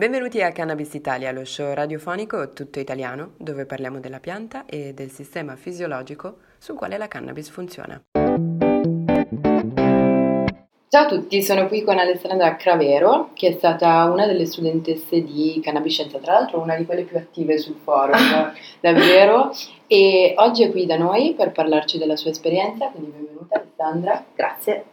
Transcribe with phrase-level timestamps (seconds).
[0.00, 5.10] Benvenuti a Cannabis Italia, lo show radiofonico tutto italiano dove parliamo della pianta e del
[5.10, 8.02] sistema fisiologico sul quale la cannabis funziona.
[10.88, 15.60] Ciao a tutti, sono qui con Alessandra Cravero, che è stata una delle studentesse di
[15.62, 19.50] Cannabiscienza, tra l'altro una di quelle più attive sul forum, davvero,
[19.86, 24.24] e oggi è qui da noi per parlarci della sua esperienza, quindi benvenuta Alessandra.
[24.34, 24.84] Grazie.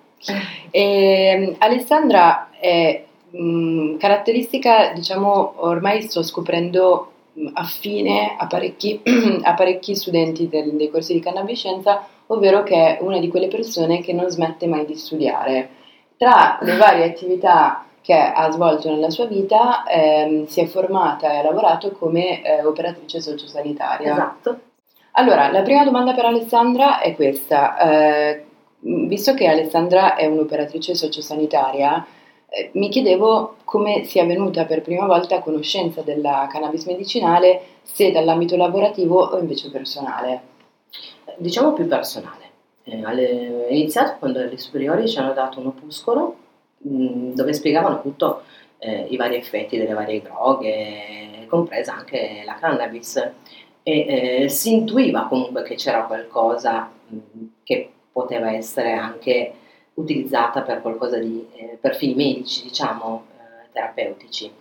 [0.69, 9.01] E, Alessandra è mh, caratteristica, diciamo, ormai sto scoprendo mh, affine a parecchi,
[9.43, 14.01] a parecchi studenti del, dei corsi di cannabiscienza, ovvero che è una di quelle persone
[14.01, 15.69] che non smette mai di studiare.
[16.17, 21.37] Tra le varie attività che ha svolto nella sua vita, ehm, si è formata e
[21.37, 24.13] ha lavorato come eh, operatrice sociosanitaria.
[24.13, 24.59] Esatto.
[25.11, 27.77] Allora, la prima domanda per Alessandra è questa.
[27.77, 28.45] Eh,
[28.79, 32.05] visto che Alessandra è un'operatrice sociosanitaria,
[32.49, 38.11] eh, mi chiedevo come sia venuta per prima volta a conoscenza della cannabis medicinale, se
[38.11, 40.41] dall'ambito lavorativo o invece personale.
[41.37, 42.45] Diciamo più personale.
[42.83, 46.35] Eh, è iniziato quando alle superiori ci hanno dato un opuscolo
[46.77, 48.43] mh, dove spiegavano appunto
[48.79, 53.17] eh, i vari effetti delle varie droghe, compresa anche la cannabis.
[53.83, 57.17] E eh, si intuiva comunque che c'era qualcosa mh,
[57.63, 59.53] che poteva essere anche
[59.97, 64.51] utilizzata per qualcosa di, eh, per fini medici, diciamo, eh, terapeutici.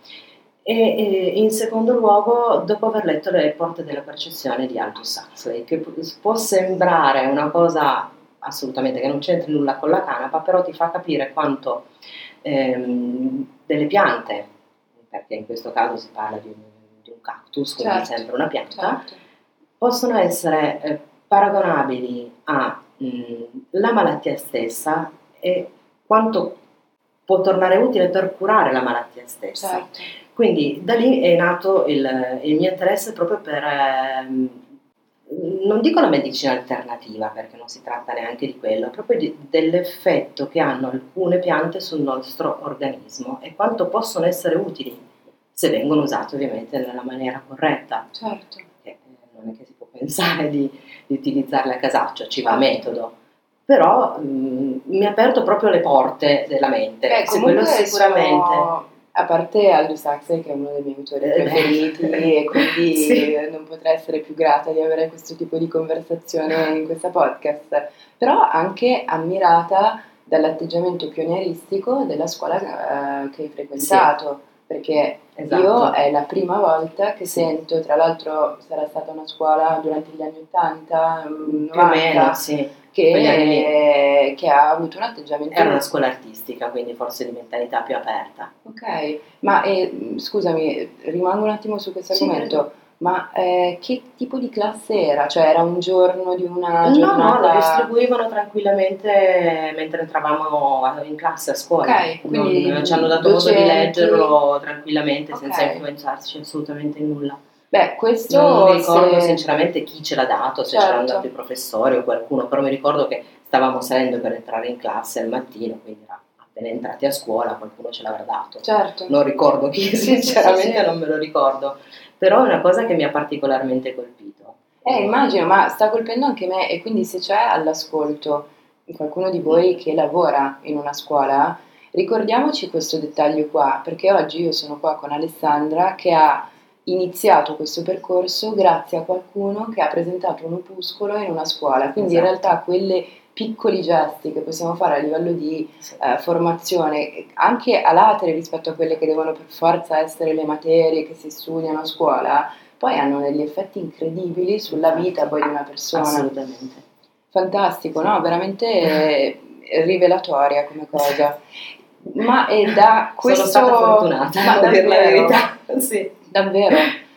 [0.63, 5.63] E, e, in secondo luogo, dopo aver letto Le porte della percezione di Aldous Huxley,
[5.63, 5.83] che
[6.21, 10.91] può sembrare una cosa assolutamente che non c'entra nulla con la canapa, però ti fa
[10.91, 11.85] capire quanto
[12.41, 14.47] ehm, delle piante,
[15.09, 16.61] perché in questo caso si parla di un,
[17.01, 19.15] di un cactus, quindi certo, sempre una pianta, certo.
[19.77, 25.69] possono essere eh, paragonabili alla mm, malattia stessa e
[26.05, 26.57] quanto
[27.25, 29.69] può tornare utile per curare la malattia stessa.
[29.69, 29.99] Certo.
[30.33, 34.27] Quindi da lì è nato il, il mio interesse proprio per, eh,
[35.65, 40.47] non dico la medicina alternativa perché non si tratta neanche di quello, proprio di, dell'effetto
[40.47, 44.97] che hanno alcune piante sul nostro organismo e quanto possono essere utili
[45.51, 48.07] se vengono usate ovviamente nella maniera corretta.
[48.11, 48.57] Certo.
[48.83, 48.97] Perché eh,
[49.35, 50.69] non è che si può pensare di,
[51.07, 53.16] di utilizzarle a casaccio, ci va metodo
[53.67, 57.05] però mh, mi ha aperto proprio le porte della mente.
[57.05, 58.45] Beh, quello sicuramente.
[58.45, 62.95] Sono, a parte Aldous Huxley che è uno dei miei autori eh, preferiti e quindi
[62.95, 63.37] sì.
[63.51, 68.47] non potrei essere più grata di avere questo tipo di conversazione in questa podcast, però
[68.49, 74.39] anche ammirata dall'atteggiamento pionieristico della scuola eh, che hai frequentato.
[74.39, 75.61] Sì perché esatto.
[75.61, 77.39] io è la prima volta che sì.
[77.39, 82.33] sento, tra l'altro sarà stata una scuola durante gli anni 80, 90, più o meno,
[82.33, 85.53] sì che, che, ha avuto un atteggiamento...
[85.53, 88.51] Era una scuola artistica, quindi forse di mentalità più aperta.
[88.63, 92.71] Ok, ma eh, scusami, rimango un attimo su questo argomento.
[92.73, 95.27] Sì, ma eh, che tipo di classe era?
[95.27, 97.15] Cioè era un giorno di una giornata?
[97.17, 101.95] No, no, lo distribuivano tranquillamente mentre entravamo in classe a scuola.
[101.95, 105.43] Ok, quindi non, ci hanno dato modo di leggerlo tranquillamente okay.
[105.43, 107.37] senza influenzarci assolutamente nulla.
[107.69, 109.27] Beh, questo non mi ricordo se...
[109.27, 110.85] sinceramente chi ce l'ha dato, se certo.
[110.85, 114.77] c'erano andati i professori o qualcuno, però mi ricordo che stavamo salendo per entrare in
[114.77, 118.61] classe al mattino, quindi era appena entrati a scuola qualcuno ce l'avrà dato.
[118.61, 119.05] Certo.
[119.09, 121.77] Non ricordo chi, sinceramente sì, sì, non me lo ricordo,
[122.17, 124.55] però è una cosa che mi ha particolarmente colpito.
[124.83, 128.47] Eh, immagino, ma sta colpendo anche me e quindi se c'è all'ascolto
[128.95, 131.57] qualcuno di voi che lavora in una scuola,
[131.91, 136.47] ricordiamoci questo dettaglio qua, perché oggi io sono qua con Alessandra che ha
[136.87, 142.15] iniziato questo percorso grazie a qualcuno che ha presentato un opuscolo in una scuola, quindi
[142.15, 142.25] esatto.
[142.25, 145.69] in realtà quelle piccoli gesti che possiamo fare a livello di
[145.99, 151.05] eh, formazione, anche a latere rispetto a quelle che devono per forza essere le materie
[151.05, 155.03] che si studiano a scuola, poi hanno degli effetti incredibili sulla esatto.
[155.03, 156.03] vita poi di una persona.
[156.03, 156.81] Assolutamente.
[157.29, 158.07] Fantastico, sì.
[158.07, 158.21] no?
[158.21, 159.39] Veramente
[159.85, 161.39] rivelatoria come cosa.
[162.13, 163.45] Ma è da questo...
[163.45, 165.57] Sono stata fortunata, ma a dire la verità.
[165.77, 166.16] sì.
[166.29, 166.75] Davvero.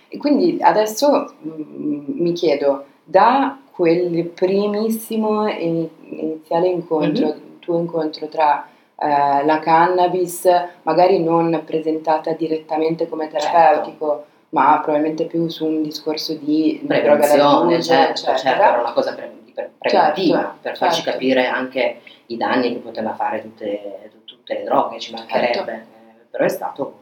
[0.08, 7.36] E quindi adesso mm, mi chiedo, da quel primissimo iniziale incontro, mm-hmm.
[7.36, 8.66] il tuo incontro tra
[8.96, 10.46] eh, la cannabis,
[10.82, 14.26] magari non presentata direttamente come terapeutico, certo.
[14.50, 19.72] ma probabilmente più su un discorso di prevenzione, certo, certo, era una cosa pre- pre-
[19.78, 21.10] preventiva certo, per farci certo.
[21.12, 25.70] capire anche i danni che poteva fare tutte, tutte le droghe, ci mancherebbe, certo.
[25.70, 26.94] eh, però è stato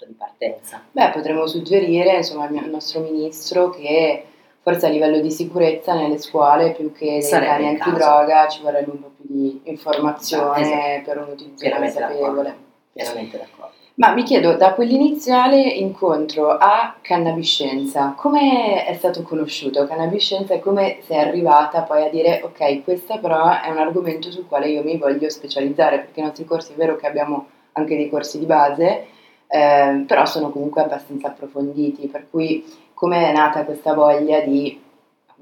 [0.00, 0.82] punto di partenza?
[0.90, 4.24] Beh, potremmo suggerire insomma, al nostro ministro che
[4.62, 9.00] forse a livello di sicurezza nelle scuole più che dei cani antidroga ci vorrebbe un
[9.00, 10.60] po' più di informazione
[10.96, 11.02] esatto.
[11.04, 12.56] per un utilizzo consapevole.
[12.92, 13.78] Pienamente d'accordo.
[13.94, 20.98] Ma mi chiedo, da quell'iniziale incontro a Cannabiscienza, come è stato conosciuto Cannabiscienza e come
[21.02, 24.96] sei arrivata poi a dire ok, questo però è un argomento sul quale io mi
[24.96, 29.06] voglio specializzare, perché i nostri corsi è vero che abbiamo anche dei corsi di base,
[29.50, 32.64] eh, però sono comunque abbastanza approfonditi, per cui
[32.94, 34.80] come è nata questa voglia di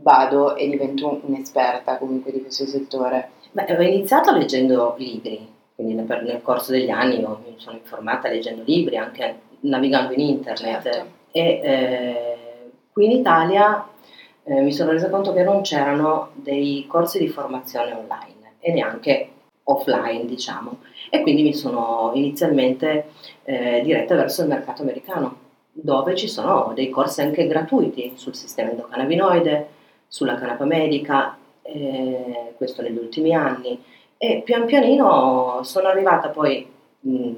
[0.00, 3.31] vado e divento un'esperta comunque di questo settore?
[3.52, 8.62] Beh, ho iniziato leggendo libri, quindi nel, nel corso degli anni mi sono informata leggendo
[8.64, 11.11] libri, anche navigando in internet certo.
[11.32, 12.37] e eh,
[12.93, 13.87] qui in Italia
[14.44, 19.31] eh, mi sono resa conto che non c'erano dei corsi di formazione online e neanche
[19.69, 20.79] offline diciamo
[21.11, 23.11] e quindi mi sono inizialmente
[23.44, 28.70] eh, diretta verso il mercato americano dove ci sono dei corsi anche gratuiti sul sistema
[28.70, 29.69] endocannabinoide,
[30.09, 33.81] sulla canapa medica, eh, questo negli ultimi anni
[34.17, 36.67] e pian pianino sono arrivata poi
[37.00, 37.32] mh,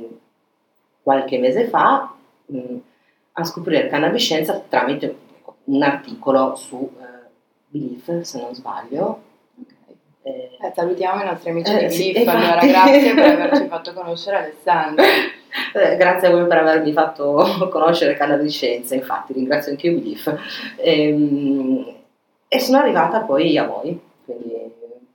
[1.03, 2.15] qualche mese fa
[2.47, 2.77] mh,
[3.33, 5.17] a scoprire cannabiscienza tramite
[5.65, 7.29] un articolo su eh,
[7.69, 9.29] Belief, se non sbaglio.
[10.23, 14.37] Eh, eh, salutiamo i nostri amici eh, di sì, allora grazie per averci fatto conoscere
[14.37, 15.05] Alessandro.
[15.75, 20.75] Eh, grazie a voi per avermi fatto conoscere cannabiscienza, infatti ringrazio anche io Belief.
[20.77, 21.95] E, ehm,
[22.49, 24.71] e sono arrivata poi a voi, quindi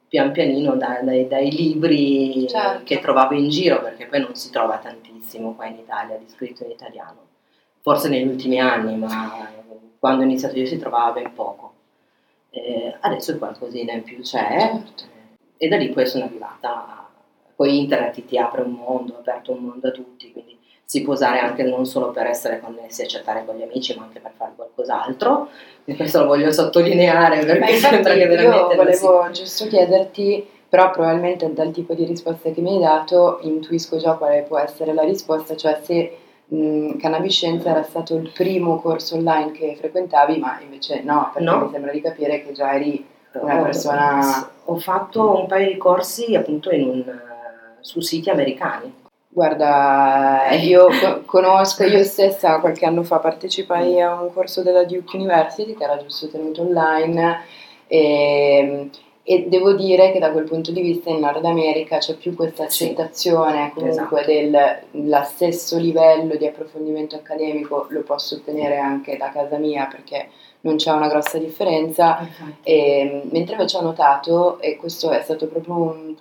[0.08, 2.84] pian pianino dai, dai, dai libri certo.
[2.84, 6.64] che trovavo in giro, perché poi non si trova tantissimo qua in Italia di scritto
[6.64, 7.28] in italiano,
[7.82, 9.50] forse negli ultimi anni, ma
[10.00, 11.75] quando ho iniziato io si trovava ben poco.
[12.58, 15.04] Eh, adesso qualcosina in più c'è certo.
[15.58, 17.06] e da lì poi sono arrivata,
[17.54, 21.14] poi internet ti apre un mondo, ha aperto un mondo a tutti, quindi si può
[21.14, 24.32] usare anche non solo per essere connessi e chattare con gli amici, ma anche per
[24.38, 25.50] fare qualcos'altro.
[25.84, 28.74] E questo lo voglio sottolineare perché sembra che veramente.
[28.74, 33.98] Io volevo giusto chiederti, però probabilmente dal tipo di risposta che mi hai dato, intuisco
[33.98, 36.18] già quale può essere la risposta, cioè se
[36.48, 41.66] mh, Cannabiscienza era stato il primo corso online che frequentavi, ma invece no, perché no.
[41.66, 44.50] mi sembra di capire che già eri una persona.
[44.66, 47.04] Ho fatto un paio di corsi appunto un,
[47.82, 49.04] su siti americani
[49.36, 50.88] Guarda, io
[51.28, 55.98] conosco, io stessa qualche anno fa partecipai a un corso della Duke University che era
[55.98, 57.42] giusto tenuto online
[57.86, 58.90] e,
[59.28, 62.64] e devo dire che da quel punto di vista in Nord America c'è più questa
[62.64, 64.78] accettazione sì, comunque esatto.
[64.92, 70.30] del stesso livello di approfondimento accademico lo posso ottenere anche da casa mia perché
[70.62, 72.28] non c'è una grossa differenza,
[72.64, 76.16] e, mentre invece ho notato, e questo è stato proprio un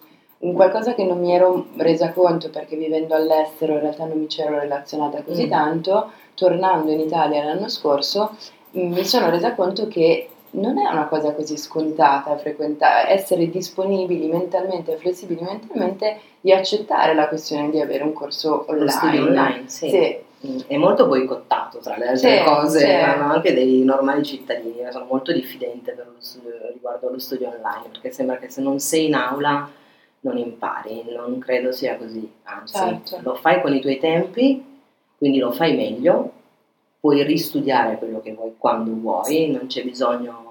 [0.45, 4.27] un qualcosa che non mi ero resa conto perché vivendo all'estero in realtà non mi
[4.27, 5.51] c'ero relazionata così mm.
[5.51, 8.37] tanto, tornando in Italia l'anno scorso
[8.73, 14.95] mi sono resa conto che non è una cosa così scontata frequentare, essere disponibili mentalmente
[14.95, 19.21] e flessibili mentalmente di accettare la questione di avere un corso online.
[19.21, 19.89] online sì.
[19.89, 20.23] sì.
[20.47, 22.91] Mm, è molto boicottato tra le altre sì, cose, sì.
[22.93, 28.51] anche dei normali cittadini, sono molto diffidente studio, riguardo allo studio online, perché sembra che
[28.51, 29.71] se non sei in aula
[30.21, 33.21] non impari, non credo sia così, anzi certo.
[33.23, 34.65] lo fai con i tuoi tempi,
[35.17, 36.33] quindi lo fai meglio,
[36.99, 40.44] puoi ristudiare quello che vuoi quando vuoi, non c'è bisogno,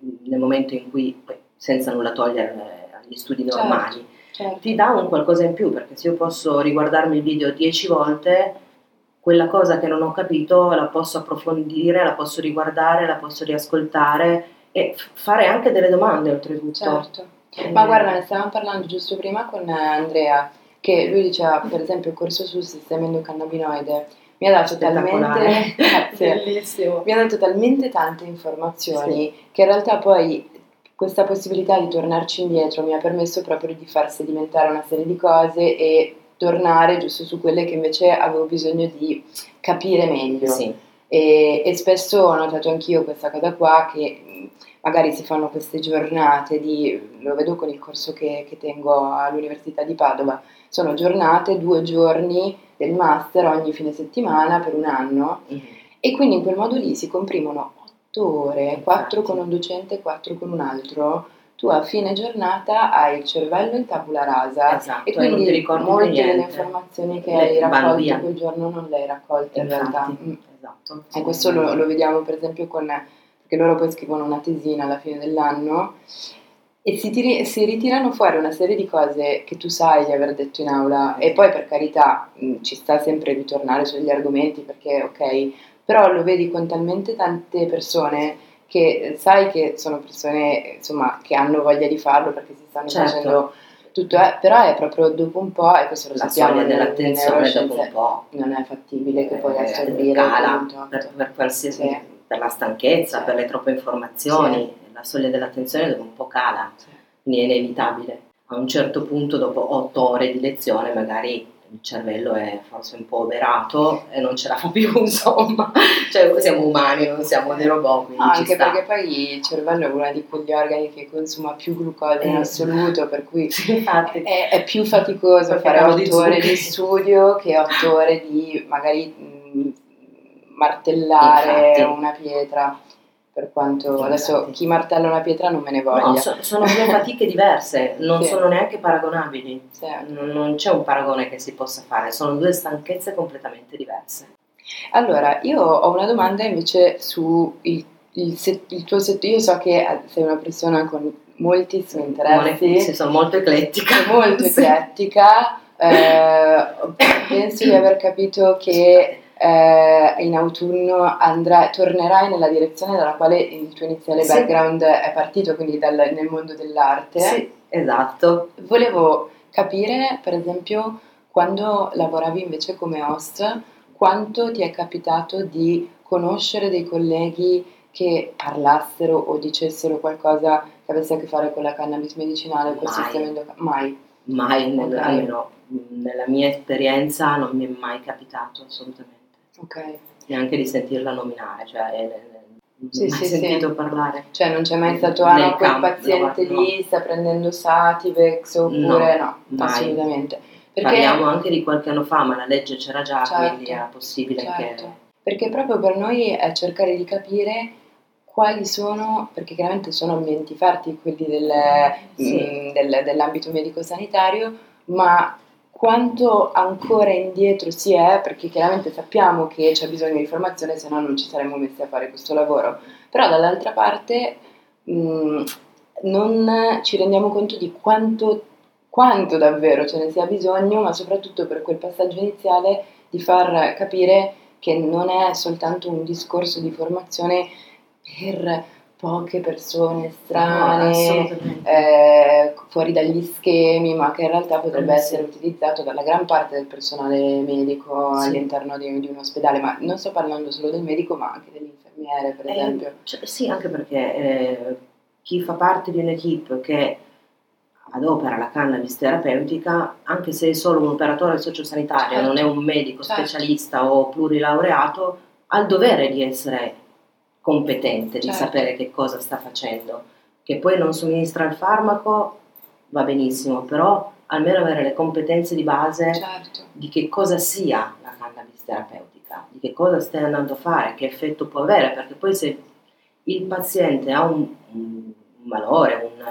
[0.00, 1.22] nel momento in cui,
[1.56, 4.58] senza nulla togliere agli studi certo, normali, certo.
[4.60, 8.54] ti dà un qualcosa in più, perché se io posso riguardarmi il video dieci volte,
[9.20, 14.46] quella cosa che non ho capito la posso approfondire, la posso riguardare, la posso riascoltare
[14.72, 16.72] e fare anche delle domande oltretutto.
[16.72, 17.26] Certo.
[17.72, 22.16] Ma guarda, ne stavamo parlando giusto prima con Andrea, che lui diceva, per esempio, il
[22.16, 24.06] corso sul sistema endocannabinoide
[24.40, 29.32] mi ha dato talmente, grazie, mi ha dato talmente tante informazioni sì.
[29.52, 30.48] che in realtà poi
[30.94, 35.16] questa possibilità di tornarci indietro mi ha permesso proprio di far sedimentare una serie di
[35.16, 39.22] cose e tornare giusto su quelle che invece avevo bisogno di
[39.60, 40.46] capire meglio.
[40.46, 40.74] Sì.
[41.06, 44.48] E, e, spesso ho notato anch'io questa cosa qua che
[44.80, 49.82] magari si fanno queste giornate di, lo vedo con il corso che, che tengo all'Università
[49.82, 55.64] di Padova, sono giornate, due giorni del master ogni fine settimana per un anno mm-hmm.
[56.00, 60.00] e quindi in quel modo lì si comprimono otto ore, quattro con un docente e
[60.00, 65.10] quattro con un altro, tu a fine giornata hai il cervello in tabula rasa esatto,
[65.10, 69.60] e quindi molte delle informazioni che le hai raccolto quel giorno non le hai raccolte
[69.60, 70.16] Infatti, in realtà.
[70.22, 70.32] Mm.
[70.56, 71.04] Esatto.
[71.14, 72.90] E questo lo, lo vediamo per esempio con
[73.46, 75.94] che loro poi scrivono una tesina alla fine dell'anno
[76.82, 80.34] e si, tiri, si, ritirano fuori una serie di cose che tu sai di aver
[80.34, 85.02] detto in aula e poi per carità mh, ci sta sempre ritornare sugli argomenti perché
[85.02, 85.52] ok,
[85.84, 91.60] però lo vedi con talmente tante persone che sai che sono persone insomma che hanno
[91.62, 93.10] voglia di farlo perché si stanno certo.
[93.10, 93.52] facendo
[93.92, 97.74] tutto è, però è proprio dopo un po', e questo lo La sappiamo dell'attenzione dopo
[97.80, 101.98] un po' non è fattibile che puoi eh, assorbire cala per, per qualsiasi Sì.
[102.26, 103.24] per la stanchezza, Sì.
[103.24, 106.86] per le troppe informazioni, la soglia dell'attenzione dopo un po' cala, Sì.
[107.22, 108.20] quindi è inevitabile.
[108.52, 113.06] A un certo punto, dopo otto ore di lezione, magari il cervello è forse un
[113.06, 115.70] po' oberato e non ce la fa più, insomma.
[116.10, 120.10] Cioè, siamo umani, non siamo dei robot, ci anche perché poi il cervello è uno
[120.12, 122.40] di quegli organi che consuma più glucosio in Eh.
[122.40, 127.56] assoluto, per cui Sì, è, è più faticoso Perché fare otto ore di studio che
[127.56, 129.68] otto ore di magari mh,
[130.56, 131.98] martellare Infatti.
[131.98, 132.80] una pietra.
[133.32, 134.06] Per quanto Infatti.
[134.06, 136.06] adesso chi martella una pietra non me ne voglia.
[136.06, 138.28] No, so- sono due fatiche diverse, non Sì.
[138.30, 139.68] sono neanche paragonabili.
[139.70, 139.86] Sì.
[140.08, 144.26] Non, non c'è un paragone che si possa fare, sono due stanchezze completamente diverse.
[144.92, 147.84] Allora, io ho una domanda invece su il,
[148.14, 149.34] il se- il tuo settore.
[149.34, 153.94] Io so che eh, sei una persona con moltissimi interessi, Sì, sono molto eclettica.
[154.08, 154.60] molto Sì.
[154.60, 155.60] eclettica.
[155.76, 156.66] eh,
[157.28, 163.72] penso di aver capito che eh, in autunno andrai, tornerai nella direzione dalla quale il
[163.72, 164.34] tuo iniziale Sì.
[164.34, 167.20] background è partito, quindi dal- nel mondo dell'arte.
[167.20, 168.50] Sì, esatto.
[168.62, 173.60] Volevo capire, per esempio, quando lavoravi invece come host,
[173.96, 181.14] quanto ti è capitato di conoscere dei colleghi che parlassero o dicessero qualcosa che avesse
[181.14, 183.02] a che fare con la cannabis medicinale, col Mai.
[183.02, 183.54] sistema endocrino?
[183.56, 183.98] Mai.
[184.24, 185.00] Mai, nel- Ok.
[185.02, 185.50] almeno
[185.88, 189.18] nella mia esperienza, non mi è mai capitato assolutamente.
[189.62, 189.94] Ok.
[190.26, 192.20] Neanche di sentirla nominare, cioè eh,
[192.76, 193.36] non Sì, sì, sì.
[193.36, 194.24] sentito parlare.
[194.30, 196.60] Cioè non c'è mai stato, ah no, quel paziente no, no.
[196.60, 199.68] lì sta prendendo Sativex oppure no, mai.
[199.68, 200.40] assolutamente.
[200.72, 203.88] Perché, Parliamo anche di qualche anno fa, ma la legge c'era già, Certo, quindi era
[203.92, 204.94] possibile certo.
[205.22, 207.72] perché proprio per noi è cercare di capire
[208.24, 211.50] quali sono, perché chiaramente sono ambienti farti quelli del,
[212.14, 212.34] Sì.
[212.40, 215.36] mm, del- dell'ambito medico-sanitario, ma
[215.80, 221.00] quanto ancora indietro si è, perché chiaramente sappiamo che c'è bisogno di formazione, se no
[221.00, 222.80] non ci saremmo messi a fare questo lavoro.
[223.08, 224.36] Però dall'altra parte
[224.82, 225.42] mh,
[226.02, 228.42] non ci rendiamo conto di quanto,
[228.90, 234.34] quanto davvero ce ne sia bisogno, ma soprattutto per quel passaggio iniziale di far capire
[234.58, 237.48] che non è soltanto un discorso di formazione
[238.02, 238.64] per
[239.00, 241.70] poche persone No, strane, assolutamente.
[241.70, 246.66] eh, fuori dagli schemi, ma che in realtà potrebbe essere utilizzato dalla gran parte del
[246.66, 248.28] personale medico Sì.
[248.28, 251.70] all'interno di, di un ospedale, ma non sto parlando solo del medico, ma anche delle
[251.72, 252.92] infermiere, per Eh, esempio.
[253.04, 254.76] cioè, sì, anche perché eh,
[255.22, 256.96] chi fa parte di un'equipe che
[257.92, 262.26] adopera la cannabis terapeutica, anche se è solo un operatore sociosanitario, Certo.
[262.26, 263.26] non è un medico Certo.
[263.26, 266.74] specialista o plurilaureato, ha il dovere di essere
[267.40, 268.44] competente, di Certo.
[268.44, 270.02] sapere che cosa sta facendo.
[270.42, 272.38] Che poi non somministra il farmaco
[272.88, 278.14] va benissimo, però almeno avere le competenze di base Certo, di che cosa sia la
[278.18, 282.34] cannabis terapeutica, di che cosa stai andando a fare, che effetto può avere, perché poi
[282.34, 282.62] se
[283.24, 285.12] il paziente ha un, un
[285.44, 286.24] malore, un,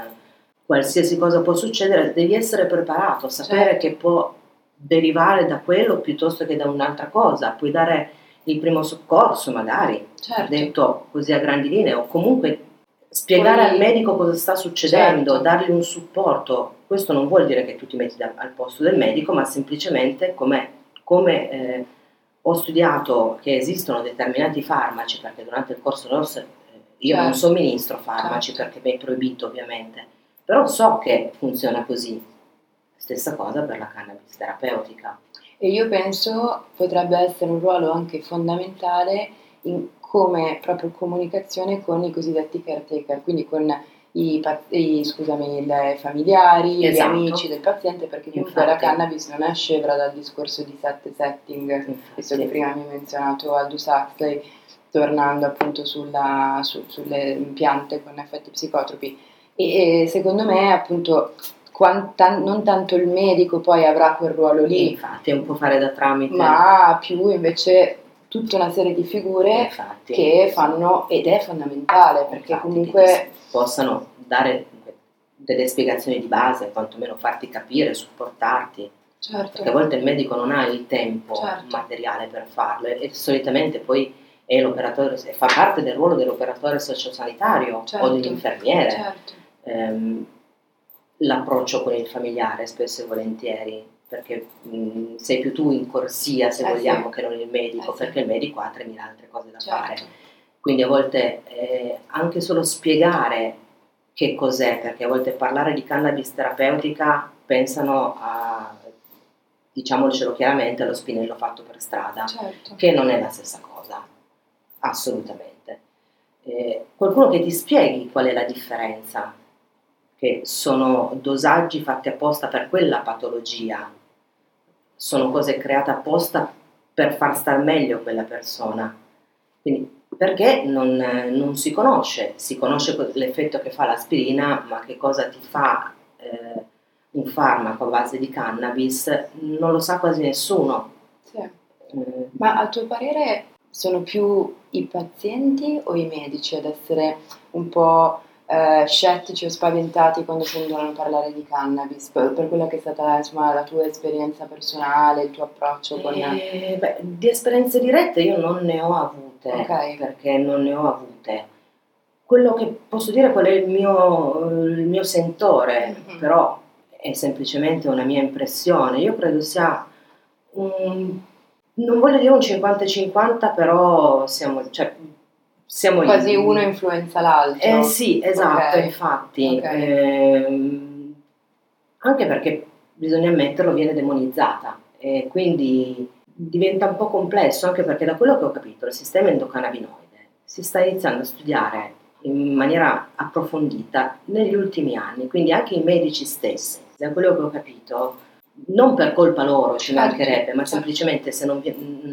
[0.65, 3.87] qualsiasi cosa può succedere, devi essere preparato, sapere Certo.
[3.87, 4.33] che può
[4.75, 8.11] derivare da quello piuttosto che da un'altra cosa, puoi dare
[8.45, 10.49] il primo soccorso magari, certo.
[10.49, 12.63] detto così a grandi linee, o comunque
[13.09, 15.43] spiegare Poi- al medico cosa sta succedendo, Certo.
[15.43, 16.75] dargli un supporto.
[16.87, 20.33] Questo non vuol dire che tu ti metti da- al posto del medico, ma semplicemente
[20.33, 20.69] come,
[21.03, 21.85] come, eh,
[22.41, 26.45] ho studiato che esistono determinati farmaci, perché durante il corso ROS eh,
[26.99, 27.39] io non Certo.
[27.39, 28.71] somministro farmaci Certo.
[28.73, 30.05] perché mi è proibito ovviamente,
[30.45, 32.23] però so che funziona così.
[32.95, 35.17] Stessa cosa per la cannabis terapeutica.
[35.61, 39.29] E io penso potrebbe essere un ruolo anche fondamentale
[39.63, 43.69] in come proprio comunicazione con i cosiddetti caretaker, quindi con
[44.13, 47.11] i, i- scusami, i familiari, Esatto.
[47.13, 51.13] gli amici del paziente, perché comunque la cannabis non è scevra dal discorso di sette
[51.15, 51.85] setting,
[52.15, 54.41] visto che prima mi hai menzionato Aldous Huxley,
[54.89, 59.15] tornando appunto sulla, su- sulle piante con effetti psicotropi.
[59.55, 61.33] E, e secondo me appunto
[61.79, 65.87] quanta- non tanto il medico poi avrà quel ruolo lì, Infatti, un po' fare da
[65.91, 66.35] tramite.
[66.35, 70.11] ma più invece tutta una serie di figure Infatti.
[70.13, 74.65] che fanno, ed è fondamentale perché Infatti, comunque possano dare
[75.37, 80.51] delle spiegazioni di base, quantomeno farti capire, supportarti, certo, perché a volte il medico non
[80.51, 81.77] ha il tempo Certo.
[81.77, 84.13] materiale per farlo e, e solitamente poi
[84.45, 88.05] è l'operatore, fa parte del ruolo dell'operatore sociosanitario Certo.
[88.05, 89.31] o dell'infermiere, certo,
[89.63, 90.25] ehm,
[91.21, 96.65] l'approccio con il familiare spesso e volentieri, perché mh, sei più tu in corsia se
[96.67, 97.15] Eh, vogliamo sì.
[97.15, 98.03] che non il medico, Eh, sì.
[98.03, 99.95] perché il medico ha 3.000 altre cose da fare.
[99.95, 100.11] certo,
[100.59, 103.55] Quindi a volte eh, anche solo spiegare
[104.13, 108.75] che cos'è, perché a volte parlare di cannabis terapeutica pensano a,
[109.71, 112.75] diciamocelo chiaramente, allo spinello fatto per strada, Certo.
[112.75, 114.05] che non è la stessa cosa,
[114.79, 115.79] assolutamente.
[116.43, 119.33] Eh, qualcuno che ti spieghi qual è la differenza,
[120.19, 123.89] che sono dosaggi fatti apposta per quella patologia,
[124.93, 126.51] sono cose create apposta
[126.93, 128.93] per far star meglio quella persona.
[129.61, 135.29] Quindi perché non, non si conosce, si conosce l'effetto che fa l'aspirina, ma che cosa
[135.29, 136.63] ti fa eh,
[137.11, 140.91] un farmaco a base di cannabis non lo sa quasi nessuno.
[141.23, 141.37] Sì.
[141.37, 147.17] Eh, Ma a tuo parere sono più i pazienti o i medici ad essere
[147.51, 148.21] un po'
[148.51, 153.17] eh, scettici o spaventati quando sentono parlare di cannabis, per, per quella che è stata
[153.17, 156.13] insomma, la tua esperienza personale, il tuo approccio con...
[156.15, 159.97] Eh, beh, di esperienze dirette io non ne ho avute, Ok.
[159.97, 161.45] perché non ne ho avute.
[162.25, 166.17] Quello che posso dire qual è il mio, il mio sentore, Mhm.
[166.19, 168.99] però è semplicemente una mia impressione.
[168.99, 169.85] Io credo sia
[170.53, 171.19] un,
[171.75, 174.93] non voglio dire un 50-50, però siamo, cioè,
[175.71, 176.35] siamo Quasi lì.
[176.35, 177.61] uno influenza l'altro.
[177.79, 178.83] Eh sì, esatto, Ok.
[178.85, 179.57] infatti.
[179.63, 179.69] Ok.
[179.71, 181.13] Ehm,
[181.99, 188.15] anche perché bisogna ammetterlo, viene demonizzata e quindi diventa un po' complesso, anche perché da
[188.15, 189.97] quello che ho capito il sistema endocannabinoide
[190.43, 196.25] si sta iniziando a studiare in maniera approfondita negli ultimi anni, quindi anche i medici
[196.25, 198.17] stessi, da quello che ho capito,
[198.67, 200.69] non per colpa loro ci Certo, mancherebbe, ma certo.
[200.69, 201.61] semplicemente se non,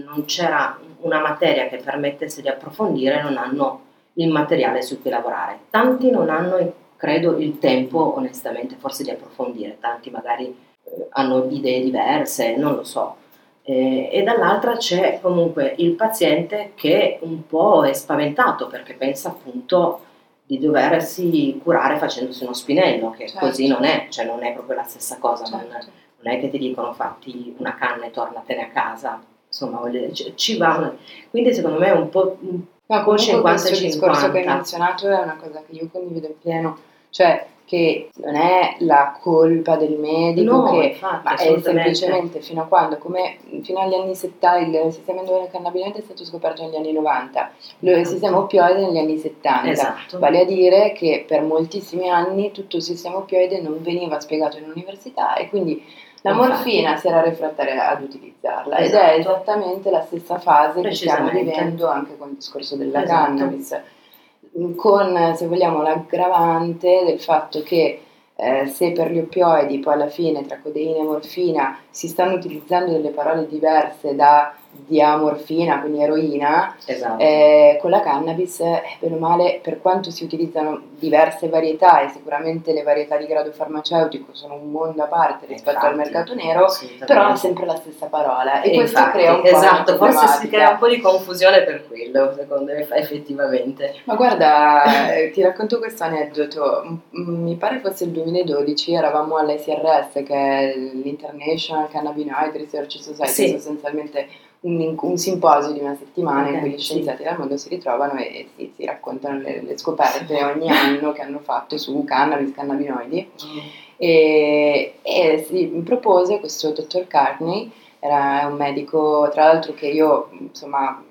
[0.06, 3.80] non c'era una materia che permettesse di approfondire, non hanno
[4.14, 5.58] il materiale su cui lavorare.
[5.70, 10.46] Tanti non hanno, credo, il tempo, onestamente, forse di approfondire, tanti magari
[10.84, 13.16] eh, hanno idee diverse, non lo so.
[13.62, 20.00] Eh, e dall'altra c'è comunque il paziente che un po' è spaventato perché pensa appunto
[20.44, 23.46] di doversi curare facendosi uno spinello, che Certo.
[23.46, 25.66] così non è, cioè non è proprio la stessa cosa, Certo.
[25.66, 25.76] non
[26.22, 30.56] è che ti dicono fatti una canna e tornatene a casa, insomma, voglio dire, ci,
[30.56, 30.76] va.
[30.76, 30.96] una-
[31.30, 32.36] Quindi secondo me è un po'...
[32.40, 34.54] un po' comunque 50 questo discorso che hai 50.
[34.54, 36.78] menzionato è una cosa che io condivido in pieno,
[37.10, 42.62] cioè che non è la colpa del medico, No, che, infatti, ma è semplicemente fino
[42.62, 46.92] a quando, come fino agli anni 70, il sistema endocannabinoide è stato scoperto negli anni
[46.92, 48.10] 90, lo- il Esatto.
[48.12, 49.68] sistema opioide negli anni 70.
[49.68, 50.18] Esatto.
[50.20, 54.70] Vale a dire che per moltissimi anni tutto il sistema opioide non veniva spiegato in
[54.72, 55.84] università e quindi
[56.26, 56.48] la Infatti.
[56.50, 59.04] morfina si era refrattaria ad utilizzarla ed Esatto.
[59.04, 63.24] è esattamente la stessa fase che stiamo vivendo anche con il discorso della Esatto.
[63.36, 63.80] cannabis,
[64.76, 68.00] con se vogliamo l'aggravante del fatto che
[68.38, 72.92] eh, se per gli oppioidi poi alla fine tra codeina e morfina si stanno utilizzando
[72.92, 77.22] delle parole diverse da diamorfina, quindi eroina, Esatto.
[77.22, 82.08] eh, con la cannabis, eh, bene o male, per quanto si utilizzano diverse varietà e
[82.10, 86.34] sicuramente le varietà di grado farmaceutico sono un mondo a parte rispetto al Infatti, mercato
[86.34, 86.66] nero,
[87.06, 90.10] però è sempre la stessa parola e, E questo infatti, crea un po' esatto, una
[90.12, 93.94] forse si crea un po' di confusione per quello, secondo me, effettivamente.
[94.04, 96.98] Ma guarda, eh, ti racconto questo aneddoto.
[97.10, 103.48] Mi pare fosse il 2012, eravamo all'ICRS, che è l'International Cannabinoid Research Society, Sì.
[103.50, 104.28] sostanzialmente
[104.60, 106.82] un, un simposio di una settimana in Ok, cui gli sì.
[106.84, 111.22] scienziati del mondo si ritrovano e, si, si raccontano le, le scoperte ogni anno che
[111.22, 113.30] hanno fatto su cannabis, cannabinoidi.
[113.98, 121.02] E, e si propose questo dottor Carney, era un medico, tra l'altro che io, insomma,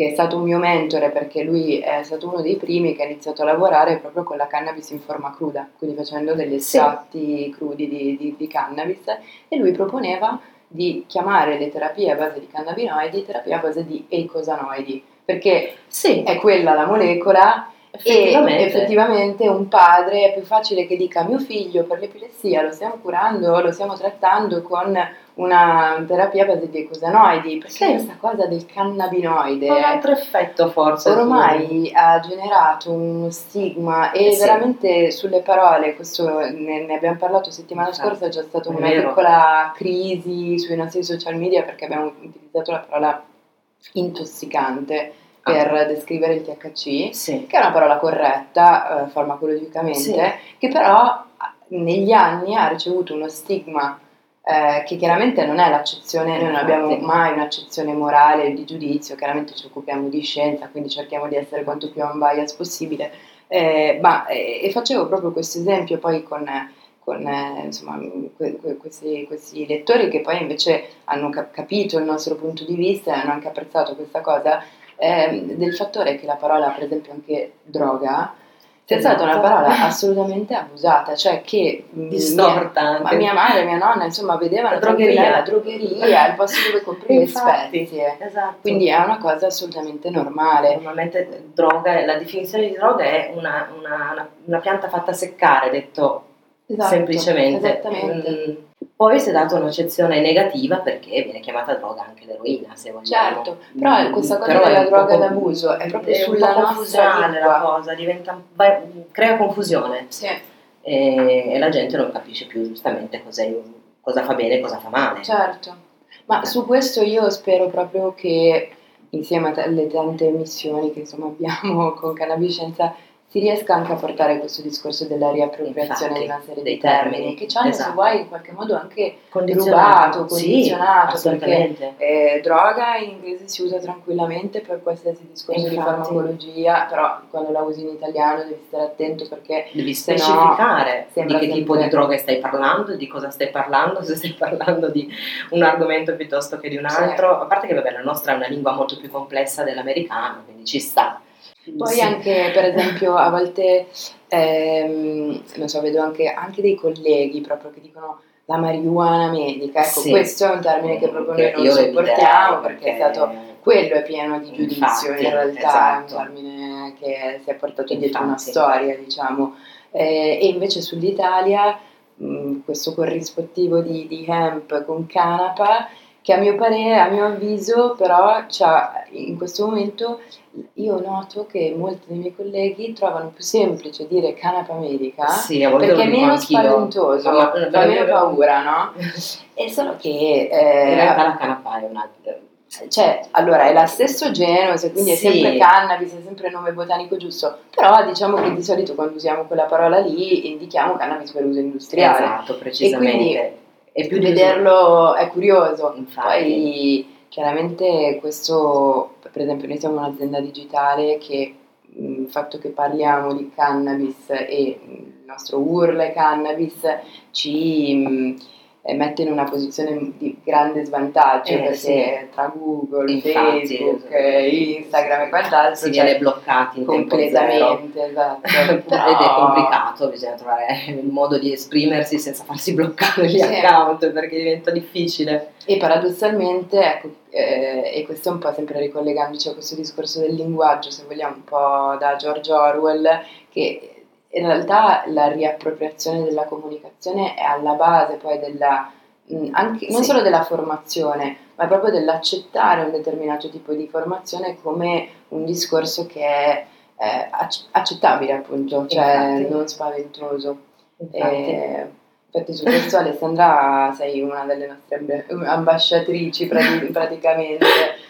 [0.00, 3.04] che è stato un mio mentore perché lui è stato uno dei primi che ha
[3.04, 6.78] iniziato a lavorare proprio con la cannabis in forma cruda, quindi facendo degli Sì.
[6.78, 9.04] estratti crudi di, di- di cannabis
[9.46, 14.06] e lui proponeva di chiamare le terapie a base di cannabinoidi terapie a base di
[14.08, 17.70] eicosanoidi, perché Sì, è quella la molecola
[18.02, 18.62] e effettivamente.
[18.64, 23.60] effettivamente un padre è più facile che dica mio figlio per l'epilessia lo stiamo curando,
[23.60, 24.96] lo stiamo trattando con
[25.34, 27.90] una terapia a base di eicosanoidi, perché Sì.
[27.92, 31.10] questa cosa del cannabinoide un altro effetto forse.
[31.10, 34.40] ormai ha generato uno stigma e sì.
[34.40, 39.08] veramente sulle parole, questo ne, ne abbiamo parlato settimana Infatti, scorsa, c'è stata una vero.
[39.08, 43.22] piccola crisi sui nostri social media perché abbiamo utilizzato la parola
[43.92, 45.52] intossicante Ah.
[45.52, 47.46] per descrivere il THC Sì.
[47.46, 50.20] che è una parola corretta eh, farmacologicamente, Sì.
[50.58, 51.24] che però
[51.68, 53.98] negli anni ha ricevuto uno stigma
[54.42, 59.54] eh, che chiaramente non è l'accezione, noi non abbiamo mai un'accezione morale di giudizio, chiaramente
[59.54, 63.12] ci occupiamo di scienza, quindi cerchiamo di essere quanto più unbiased possibile,
[63.48, 66.44] eh, ma eh, e facevo proprio questo esempio poi con,
[66.98, 67.98] con eh, insomma,
[68.36, 72.74] que- que- questi, questi lettori che poi invece hanno cap- capito il nostro punto di
[72.74, 74.62] vista e hanno anche apprezzato questa cosa,
[75.00, 78.34] ehm, del fattore che la parola, per esempio anche droga,
[78.84, 79.46] è stata una Esatto.
[79.48, 84.74] parola assolutamente abusata, cioè che mh, distorta mia, ma mia madre mia nonna insomma vedevano
[84.74, 85.30] La drogheria.
[85.30, 88.16] la drogheria, il posto dove compri le spezie.
[88.18, 88.56] Esatto.
[88.62, 90.74] Quindi è una cosa assolutamente normale.
[90.74, 96.24] Normalmente droga, la definizione di droga è una, una- una- una pianta fatta seccare, detto
[96.66, 97.68] Esatto, semplicemente.
[97.68, 98.30] Esattamente.
[98.30, 98.69] Mm,
[99.00, 103.06] Poi si è data un'accezione negativa perché viene chiamata droga anche l'eroina, se vogliamo.
[103.44, 107.60] Certo, però Mm, questa cosa però della droga d'abuso è proprio è sulla nostra la
[107.64, 110.26] cosa, diventa, va- crea confusione Sì,
[110.82, 113.50] e, e la gente non capisce più giustamente cos'è-
[114.02, 115.22] cosa fa bene e cosa fa male.
[115.22, 115.74] certo.
[116.26, 118.70] Ma su questo io spero proprio che
[119.10, 122.94] insieme alle tante missioni che insomma abbiamo con Cannabiscienza
[123.30, 126.80] si riesca anche a portare questo discorso della riappropriazione Infatti, di una serie dei di
[126.80, 127.92] termini, termini, che ci hanno, se esatto.
[127.94, 131.94] vuoi, in qualche modo anche Condizionato, rubato, sì, condizionato, assolutamente.
[131.98, 135.90] Eh, droga in inglese si usa tranquillamente per qualsiasi discorso di Infatti.
[135.90, 141.06] farmacologia, però quando la usi in italiano devi stare attento perché Devi Se no, specificare
[141.12, 145.08] di che tipo di droga stai parlando, di cosa stai parlando, se stai parlando di
[145.50, 147.00] un argomento piuttosto che di un Sì.
[147.00, 147.38] altro.
[147.38, 150.80] A parte che vabbè, la nostra è una lingua molto più complessa dell'americano, quindi ci
[150.80, 151.20] sta.
[151.76, 152.00] Poi Sì.
[152.00, 153.86] anche, per esempio, a volte,
[154.28, 159.80] ehm, non so, vedo anche, anche dei colleghi proprio che dicono la marijuana medica.
[159.80, 160.10] Ecco, Sì.
[160.10, 163.94] questo è un termine che proprio noi Che non io sopportiamo perché è stato quello
[163.94, 166.14] è pieno di giudizio Infatti, in realtà, esatto.
[166.14, 168.50] è un termine che si è portato dietro una Infatti.
[168.50, 169.54] storia, diciamo.
[169.92, 171.78] Eh, e invece sull'Italia
[172.16, 175.88] mh, questo corrispettivo di, di hemp con canapa
[176.22, 180.20] che a mio parere, a mio avviso, però c'ha- in questo momento
[180.74, 186.02] io noto che molti dei miei colleghi trovano più semplice dire canapa medica Sì, perché
[186.02, 188.92] è meno spaventoso, Ma- fa meno paura, no?
[189.54, 192.36] È solo che eh, In realtà la canapa è un'altra.
[192.88, 195.26] cioè, allora è lo stesso genere, quindi Sì.
[195.26, 199.14] è sempre cannabis, è sempre il nome botanico giusto, però diciamo che di solito quando
[199.16, 202.18] usiamo quella parola lì indichiamo cannabis per uso industriale.
[202.24, 203.18] Esatto, precisamente.
[203.38, 203.54] E
[204.06, 205.94] Più vederlo è curioso.
[205.96, 206.26] Infatti.
[206.26, 211.54] Poi chiaramente questo, per esempio noi siamo un'azienda digitale che
[211.86, 216.80] mh, il fatto che parliamo di cannabis e mh, il nostro URL è cannabis
[217.30, 218.36] ci mh,
[218.82, 222.02] eh, mette in una posizione di grande svantaggio Eh, perché sì.
[222.32, 223.32] tra Google, Infatti,
[223.76, 224.14] Facebook, esatto.
[224.14, 228.40] eh, Instagram e quant'altro si cioè, viene bloccati completamente esatto.
[228.48, 233.42] Ed è complicato, bisogna trovare il modo di esprimersi senza farsi bloccare gli Sì.
[233.54, 235.52] account perché diventa difficile.
[235.66, 240.34] E paradossalmente, ecco, eh, e questo è un po' sempre ricollegandoci a questo discorso del
[240.34, 243.99] linguaggio, se vogliamo, un po' da George Orwell, che
[244.32, 248.90] in realtà la riappropriazione della comunicazione è alla base poi della,
[249.26, 250.10] mh, anche, non Sì.
[250.10, 256.20] solo della formazione, ma proprio dell'accettare un determinato tipo di formazione come un discorso che
[256.24, 256.66] è
[257.02, 259.52] eh, acc- accettabile, appunto, cioè Infatti.
[259.52, 260.58] non spaventoso.
[260.98, 261.34] Infatti.
[261.34, 261.86] Eh,
[262.30, 267.66] infatti su questo Alessandra sei una delle nostre amb- ambasciatrici prati- praticamente.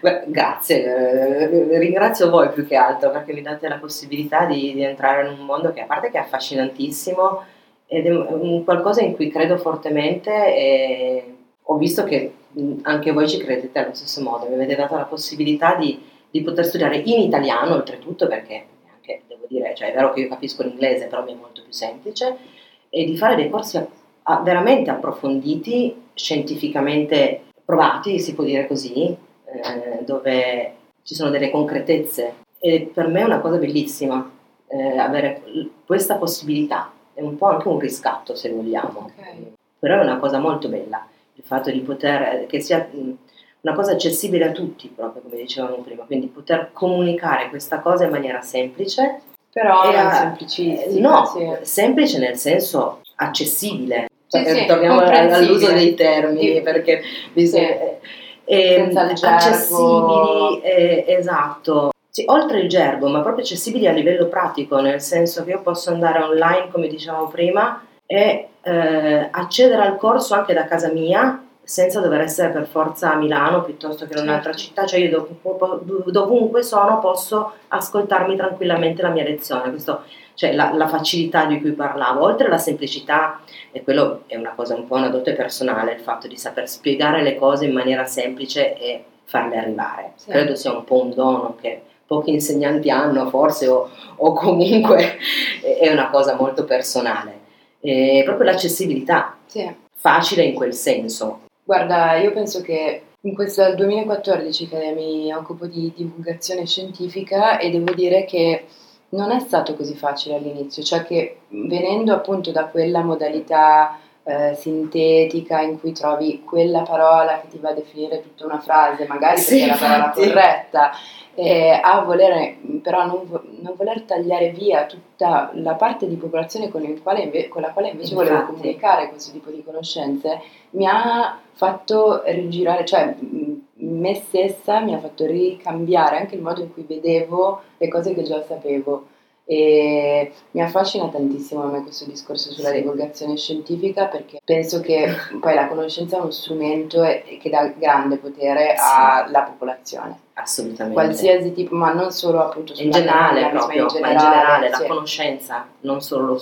[0.00, 4.82] Beh, Grazie, eh, ringrazio voi più che altro perché mi date la possibilità di, di
[4.82, 7.42] entrare in un mondo che a parte che è affascinantissimo
[7.86, 13.28] ed è un qualcosa in cui credo fortemente e ho visto che mh, anche voi
[13.28, 16.00] ci credete allo stesso modo, mi avete dato la possibilità di,
[16.30, 20.28] di poter studiare in italiano oltretutto perché anche devo dire, cioè è vero che io
[20.28, 22.36] capisco l'inglese però mi è molto più semplice
[22.88, 23.86] e di fare dei corsi a-
[24.24, 29.16] a- veramente approfonditi, scientificamente provati, si può dire così,
[29.62, 34.30] eh, dove ci sono delle concretezze e per me è una cosa bellissima
[34.68, 35.42] eh, avere
[35.84, 39.36] questa possibilità, è un po' anche un riscatto se vogliamo, Ok.
[39.78, 42.88] però è una cosa molto bella il fatto di poter, che sia
[43.60, 48.10] una cosa accessibile a tutti proprio come dicevamo prima, quindi poter comunicare questa cosa in
[48.10, 49.20] maniera semplice
[49.52, 51.08] Però non semplicissima.
[51.10, 51.50] no, sì.
[51.62, 54.08] semplice nel senso accessibile.
[54.26, 57.68] Sì, Eh, sì, torniamo all'uso dei termini perché bisogna.
[58.44, 61.90] Eh, accessibili, eh, esatto.
[62.08, 65.90] Sì, oltre il gergo, ma proprio accessibili a livello pratico, nel senso che io posso
[65.90, 72.00] andare online, come dicevamo prima, e eh, accedere al corso anche da casa mia senza
[72.00, 74.58] dover essere per forza a Milano piuttosto che in un'altra Certo.
[74.58, 80.02] città, cioè io dov- dovunque sono posso ascoltarmi tranquillamente la mia lezione, questo,
[80.34, 83.40] cioè la, la facilità di cui parlavo, oltre alla semplicità,
[83.72, 87.22] e quello è una cosa un po' una dote personale, il fatto di saper spiegare
[87.22, 90.30] le cose in maniera semplice e farle arrivare, Sì.
[90.30, 95.16] credo sia un po' un dono che pochi insegnanti hanno forse o, o comunque
[95.80, 97.40] è una cosa molto personale,
[97.80, 99.72] e proprio l'accessibilità, Sì.
[99.94, 105.64] facile in quel senso, Guarda, io penso che in questo dal 2014 che mi occupo
[105.64, 108.66] di divulgazione scientifica e devo dire che
[109.14, 115.60] non è stato così facile all'inizio, cioè che venendo appunto da quella modalità eh, sintetica
[115.60, 119.58] in cui trovi quella parola che ti va a definire tutta una frase, magari Sì,
[119.58, 120.26] perché è la parola infatti.
[120.28, 120.90] corretta,
[121.34, 126.70] eh, a volere però non, vo- non voler tagliare via tutta la parte di popolazione
[126.70, 128.52] con, il quale inve- con la quale invece volevo Infatti.
[128.54, 133.14] comunicare questo tipo di conoscenze, mi ha fatto rigirare, cioè
[133.98, 138.22] me stessa mi ha fatto ricambiare anche il modo in cui vedevo le cose che
[138.22, 139.08] già sapevo.
[139.46, 145.06] E mi affascina tantissimo a me questo discorso sulla divulgazione scientifica perché penso che
[145.38, 150.94] poi la conoscenza è uno strumento che dà grande potere alla popolazione, Assolutamente.
[150.98, 154.18] qualsiasi tipo, ma non solo appunto in sulla generale cannabis, proprio, ma in ma in
[154.18, 154.86] generale la sì.
[154.86, 156.40] conoscenza, non solo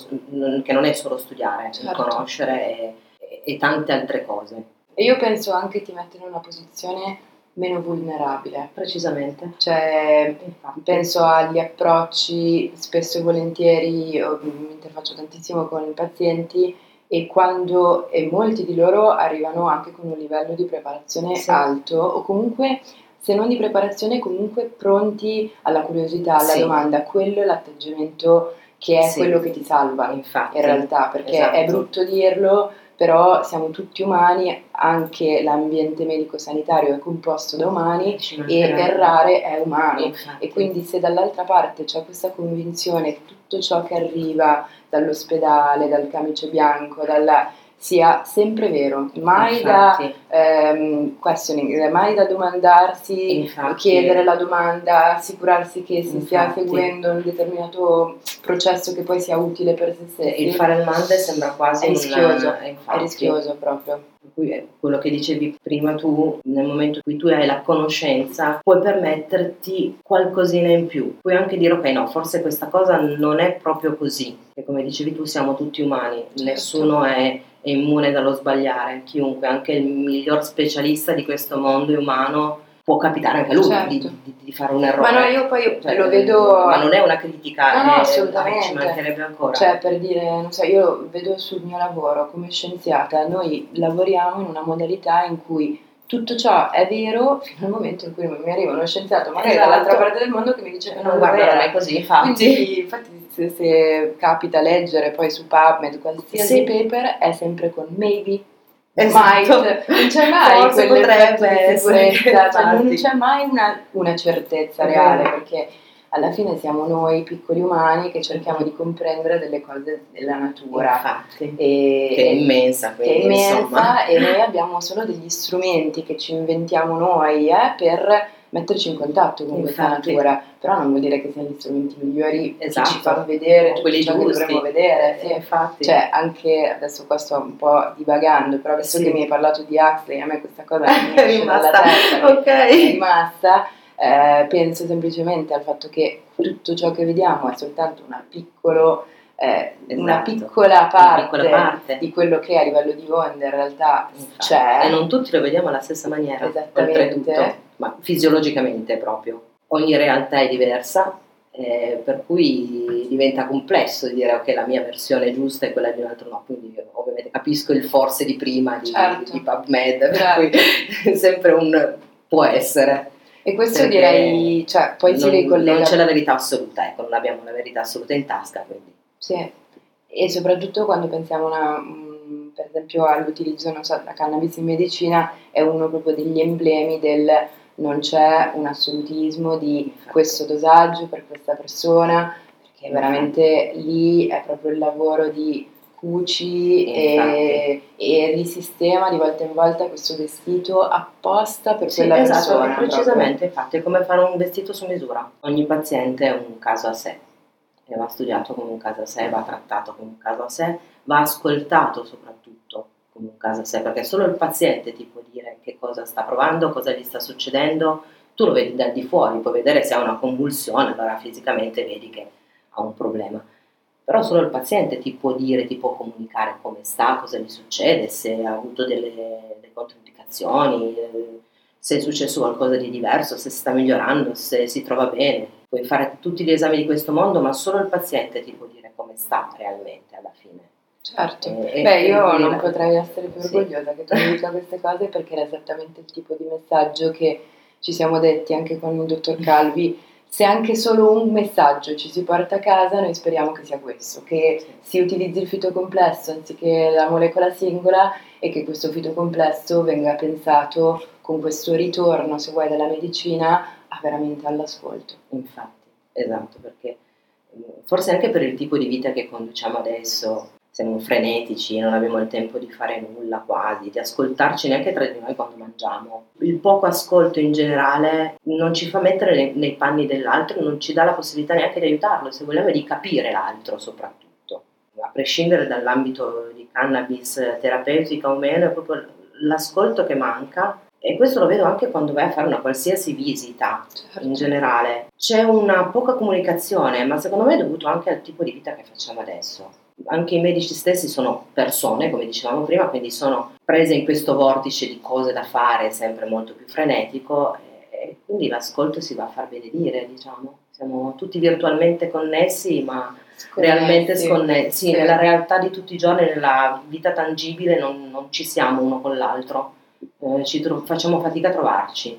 [0.62, 2.02] che non è solo studiare, il Certo.
[2.04, 4.64] conoscere e, e tante altre cose.
[4.94, 7.18] E io penso anche ti mette in una posizione
[7.54, 9.52] meno vulnerabile, Precisamente.
[9.58, 10.80] cioè Infatti.
[10.80, 16.74] penso agli approcci, spesso e volentieri io mi interfaccio tantissimo con i pazienti
[17.06, 21.50] e quando e molti di loro arrivano anche con un livello di preparazione Sì.
[21.50, 22.80] alto o comunque
[23.18, 26.60] se non di preparazione comunque pronti alla curiosità, alla Sì.
[26.60, 29.18] domanda, quello è l'atteggiamento che è Sì.
[29.18, 30.56] quello che ti salva Infatti.
[30.56, 31.56] in realtà, perché Esatto.
[31.56, 38.60] è brutto dirlo, però siamo tutti umani, anche l'ambiente medico-sanitario è composto da umani e
[38.60, 40.04] errare è umano.
[40.04, 40.44] Infatti.
[40.44, 46.08] E quindi se dall'altra parte c'è questa convinzione che tutto ciò che arriva dall'ospedale, dal
[46.12, 47.50] camice bianco, dalla,
[47.82, 50.14] sia sempre vero, mai Infatti.
[50.28, 53.74] da ehm, questioning, mai da domandarsi, Infatti.
[53.74, 56.60] chiedere la domanda, assicurarsi che si stia Infatti.
[56.60, 60.46] seguendo un determinato processo che poi sia utile per se stessi.
[60.46, 62.58] Il fare il mande sembra quasi È rischioso, una...
[62.60, 64.00] è rischioso proprio.
[64.36, 68.80] È quello che dicevi prima tu, nel momento in cui tu hai la conoscenza, puoi
[68.80, 71.18] permetterti qualcosina in più.
[71.20, 74.38] Puoi anche dire, ok, no, forse questa cosa non è proprio così.
[74.54, 76.44] E come dicevi tu, siamo tutti umani, Certo.
[76.44, 79.02] nessuno è, è immune dallo sbagliare.
[79.04, 83.88] Chiunque, anche il miglior specialista di questo mondo umano, può capitare anche a lui Certo.
[83.88, 85.12] di, di- di fare un errore.
[85.12, 86.64] Ma no, io poi Cioè, lo vedo...
[86.66, 88.62] Ma non è una critica, No, no, è- assolutamente.
[88.66, 89.52] ci mancherebbe ancora.
[89.52, 94.48] Cioè, per dire, non so, io vedo sul mio lavoro come scienziata, noi lavoriamo in
[94.48, 95.80] una modalità in cui
[96.16, 99.70] tutto ciò è vero fino al momento in cui mi arriva uno scienziato, magari Esatto.
[99.70, 102.32] dall'altra parte del mondo, che mi dice non guarda, non è così, infatti.
[102.34, 106.62] Quindi, infatti, se, se capita leggere poi su PubMed qualsiasi Sì.
[106.64, 108.42] paper è sempre con maybe,
[108.94, 109.60] Esatto.
[109.62, 114.14] might, non c'è mai Forse potrebbe di essere, sicurezza, cioè non c'è mai una, una
[114.14, 115.68] certezza reale perché
[116.14, 120.92] alla fine siamo noi piccoli umani che cerchiamo di comprendere delle cose della natura.
[120.96, 121.54] Infatti.
[121.56, 126.18] E, Che è immensa, che è quindi, immensa e noi abbiamo solo degli strumenti che
[126.18, 130.12] ci inventiamo noi eh, per metterci in contatto con questa Infatti.
[130.12, 132.88] natura, però non vuol dire che siano gli strumenti migliori Esatto.
[132.90, 134.38] che ci fanno vedere tutto Quelli ciò che giusti.
[134.40, 135.18] dovremmo vedere.
[135.18, 135.26] sì.
[135.28, 135.84] Eh, infatti.
[135.84, 139.04] Cioè, anche adesso qua sto un po' divagando, però adesso Sì.
[139.04, 142.44] che mi hai parlato di Huxley, a me questa cosa mi È rimasta- testa, ok.
[142.44, 143.68] è rimasta.
[143.96, 149.74] Eh, penso semplicemente al fatto che tutto ciò che vediamo è soltanto una, piccolo, eh,
[149.88, 150.30] una Esatto.
[150.32, 151.98] piccola Una parte, piccola parte.
[151.98, 154.36] di quello che a livello di onda in realtà Infatti.
[154.38, 154.80] c'è.
[154.84, 156.80] E non tutti lo vediamo alla stessa maniera, Esattamente.
[157.00, 159.42] oltretutto, ma fisiologicamente proprio.
[159.68, 161.18] Ogni realtà è diversa,
[161.52, 166.00] eh, per cui diventa complesso dire ok la mia versione è giusta e quella di
[166.00, 169.32] un altro no, quindi ovviamente capisco il forse di prima di, Certo.
[169.32, 170.40] di PubMed, per Certo.
[171.04, 171.94] cui è sempre un
[172.26, 173.10] può essere.
[173.42, 175.72] E questo direi, cioè, poi si ricollega.
[175.74, 179.50] non c'è la verità assoluta, ecco, non abbiamo la verità assoluta in tasca, quindi Sì,
[180.06, 185.32] e soprattutto quando pensiamo una, mm, per esempio all'utilizzo non so, della cannabis in medicina,
[185.50, 187.30] è uno proprio degli emblemi del
[187.74, 194.72] non c'è un assolutismo di questo dosaggio per questa persona, perché veramente lì è proprio
[194.72, 195.68] il lavoro di
[196.02, 202.58] cuci e, e risistema di volta in volta questo vestito apposta per Sì, quella esatto,
[202.58, 202.74] persona.
[202.74, 205.30] precisamente, infatti è come fare un vestito su misura.
[205.40, 207.20] Ogni paziente è un caso a sé
[207.86, 210.78] e va studiato come un caso a sé, va trattato come un caso a sé,
[211.04, 215.58] va ascoltato soprattutto come un caso a sé, perché solo il paziente ti può dire
[215.62, 218.02] che cosa sta provando, cosa gli sta succedendo,
[218.34, 222.10] tu lo vedi dal di fuori, puoi vedere se ha una convulsione, allora fisicamente vedi
[222.10, 222.26] che
[222.70, 223.40] ha un problema.
[224.04, 228.08] Però solo il paziente ti può dire, ti può comunicare come sta, cosa gli succede,
[228.08, 231.40] se ha avuto delle, delle controindicazioni, eh,
[231.78, 235.46] se è successo qualcosa di diverso, se sta migliorando, se si trova bene.
[235.68, 238.92] Puoi fare tutti gli esami di questo mondo, ma solo il paziente ti può dire
[238.94, 240.68] come sta realmente alla fine.
[241.00, 241.48] Certo.
[241.48, 243.54] E- e- Beh, io non la- potrei essere più Sì.
[243.56, 247.44] orgogliosa che tu mi dica queste cose perché era esattamente il tipo di messaggio che
[247.80, 249.98] ci siamo detti anche con il dottor Calvi.
[250.32, 254.22] Se anche solo un messaggio ci si porta a casa, noi speriamo che sia questo,
[254.24, 259.82] che si utilizzi il fito complesso anziché la molecola singola e che questo fito complesso
[259.82, 265.16] venga pensato con questo ritorno, se vuoi, della medicina a veramente all'ascolto.
[265.28, 266.96] Infatti, esatto, perché
[267.84, 272.28] forse anche per il tipo di vita che conduciamo adesso, siamo frenetici, non abbiamo il
[272.28, 276.28] tempo di fare nulla quasi, di ascoltarci neanche tra di noi quando mangiamo.
[276.38, 280.94] Il poco ascolto in generale non ci fa mettere nei, nei panni dell'altro, non ci
[280.94, 284.62] dà la possibilità neanche di aiutarlo, se vogliamo di capire l'altro soprattutto.
[284.98, 289.04] A prescindere dall'ambito di cannabis terapeutica o meno, è proprio
[289.42, 293.84] l'ascolto che manca e questo lo vedo anche quando vai a fare una qualsiasi visita
[293.92, 294.26] certo.
[294.26, 295.08] in generale.
[295.18, 298.84] C'è una poca comunicazione, ma secondo me è dovuto anche al tipo di vita che
[298.84, 304.04] facciamo adesso anche i medici stessi sono persone, come dicevamo prima, quindi sono prese in
[304.04, 307.56] questo vortice di cose da fare sempre molto più frenetico
[307.90, 310.58] e quindi l'ascolto si va a far benedire, diciamo.
[310.70, 313.72] Siamo tutti virtualmente connessi, ma Sconnessi.
[313.72, 314.86] realmente sconnessi.
[314.86, 314.92] Sì.
[314.92, 319.16] Nella realtà di tutti i giorni, nella vita tangibile, non, non ci siamo uno con
[319.16, 319.74] l'altro,
[320.18, 322.18] eh, ci tro- facciamo fatica a trovarci.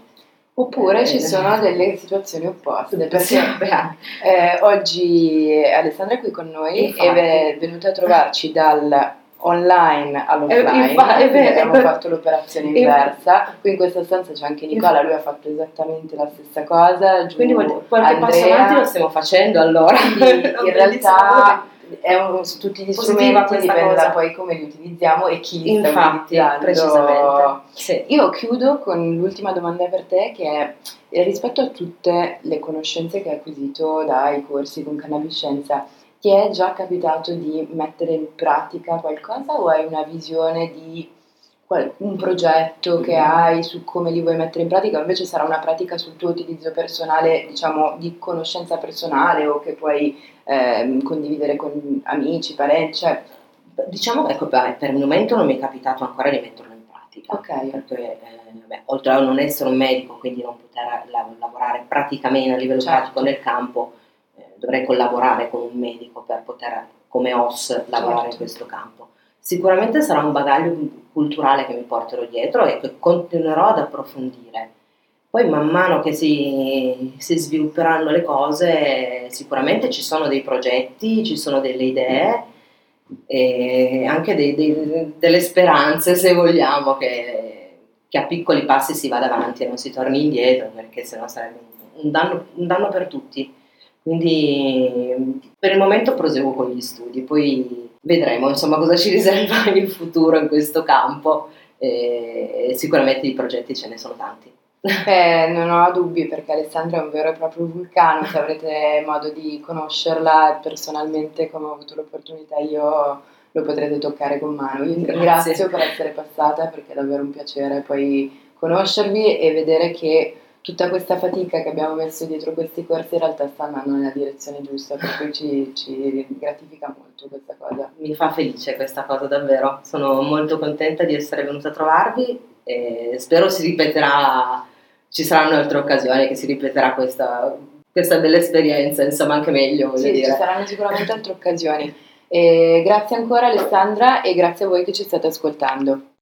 [0.55, 3.37] Oppure eh, ci sono delle situazioni opposte, perché
[4.23, 7.07] eh, oggi Alessandra è qui con noi Infatti.
[7.07, 13.55] e è venuta a trovarci dal online all'offline, eh, infatti, abbiamo fatto l'operazione inversa.
[13.59, 17.25] Qui in questa stanza c'è anche Nicola, lui ha fatto esattamente la stessa cosa.
[17.33, 19.97] Quindi qualche Andrea, passo avanti lo stiamo facendo allora.
[19.97, 21.65] in realtà
[22.01, 25.73] è un, su tutti gli strumenti dipende da poi come li utilizziamo e chi li
[25.73, 27.62] Infatti, sta precisamente.
[27.71, 28.03] Sì.
[28.08, 30.75] Io chiudo con l'ultima domanda per te che è
[31.10, 35.86] eh, rispetto a tutte le conoscenze che hai acquisito dai corsi con cannabiscienza,
[36.19, 41.10] ti è già capitato di mettere in pratica qualcosa o hai una visione di
[41.67, 43.32] un progetto che mm-hmm.
[43.32, 46.71] hai su come li vuoi mettere in pratica, invece sarà una pratica sul tuo utilizzo
[46.71, 53.23] personale, diciamo di conoscenza personale o che puoi eh, condividere con amici, parenti, cioè...
[53.88, 57.34] Diciamo che ecco, per il momento non mi è capitato ancora di metterlo in pratica,
[57.34, 57.69] okay.
[57.69, 62.54] perché eh, beh, oltre a non essere un medico, quindi non poter la- lavorare praticamente
[62.54, 62.99] a livello certo.
[62.99, 63.93] pratico nel campo,
[64.36, 68.34] eh, dovrei collaborare con un medico per poter come OS lavorare certo.
[68.34, 69.08] in questo campo.
[69.45, 70.73] Sicuramente sarà un bagaglio
[71.12, 74.69] culturale che mi porterò dietro e che continuerò ad approfondire.
[75.29, 81.36] Poi man mano che si, si, svilupperanno le cose sicuramente ci sono dei progetti, ci
[81.36, 82.43] sono delle idee
[83.25, 87.71] e anche dei, dei, delle speranze se vogliamo che,
[88.08, 91.60] che, a piccoli passi si vada avanti e non si torni indietro perché sennò sarebbe
[91.95, 93.53] un danno, un danno per tutti.
[94.01, 99.89] Quindi per il momento proseguo con gli studi, poi vedremo insomma cosa ci riserva il
[99.89, 104.51] futuro in questo campo e sicuramente i progetti ce ne sono tanti.
[104.85, 109.29] Eh, non ho dubbi perché Alessandra è un vero e proprio vulcano, se avrete modo
[109.29, 114.83] di conoscerla personalmente come ho avuto l'opportunità io lo potrete toccare con mano.
[114.83, 120.35] Vi ringrazio per essere passata perché è davvero un piacere poi conoscervi e vedere che
[120.63, 124.62] tutta questa fatica che abbiamo messo dietro questi corsi in realtà sta andando nella direzione
[124.62, 127.91] giusta, per cui ci, ci, gratifica molto questa cosa.
[127.97, 133.15] Mi fa felice questa cosa davvero, sono molto contenta di essere venuta a trovarvi e
[133.19, 134.65] spero si ripeterà,
[135.10, 137.58] ci saranno altre occasioni che si ripeterà questa,
[137.91, 140.28] questa bella esperienza, insomma anche meglio sì, dire.
[140.28, 141.93] ci saranno sicuramente altre occasioni.
[142.30, 146.12] E grazie ancora Alessandra e grazie a voi che ci state ascoltando.